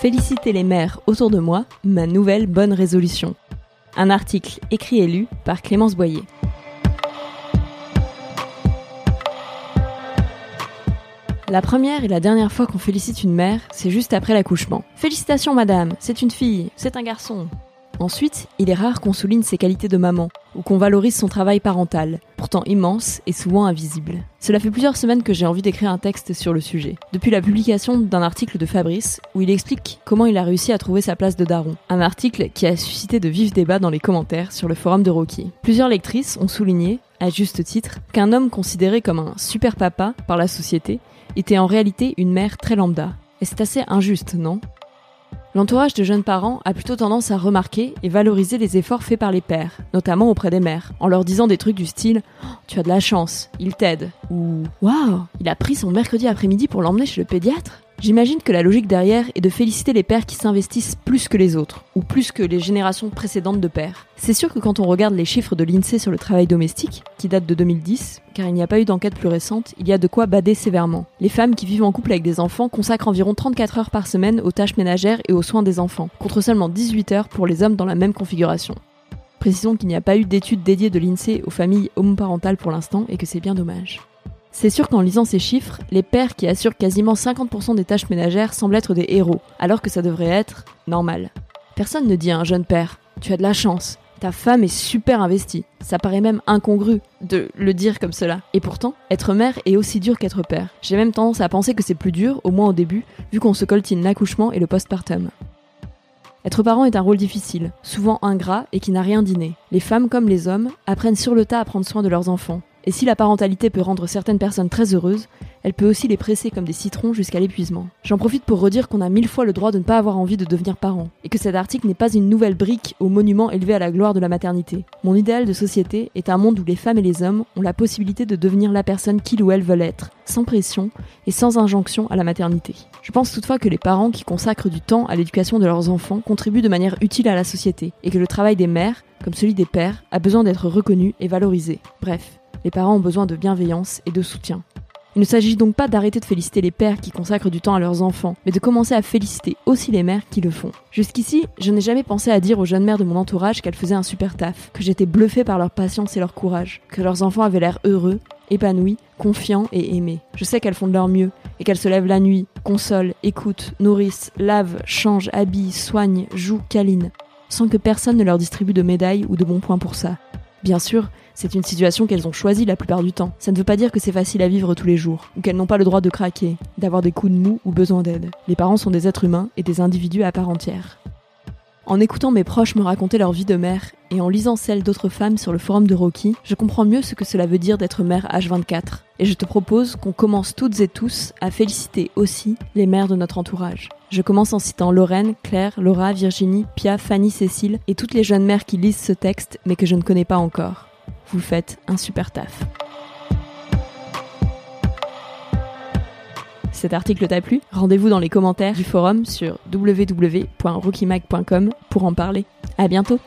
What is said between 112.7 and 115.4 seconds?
Et si la parentalité peut rendre certaines personnes très heureuses,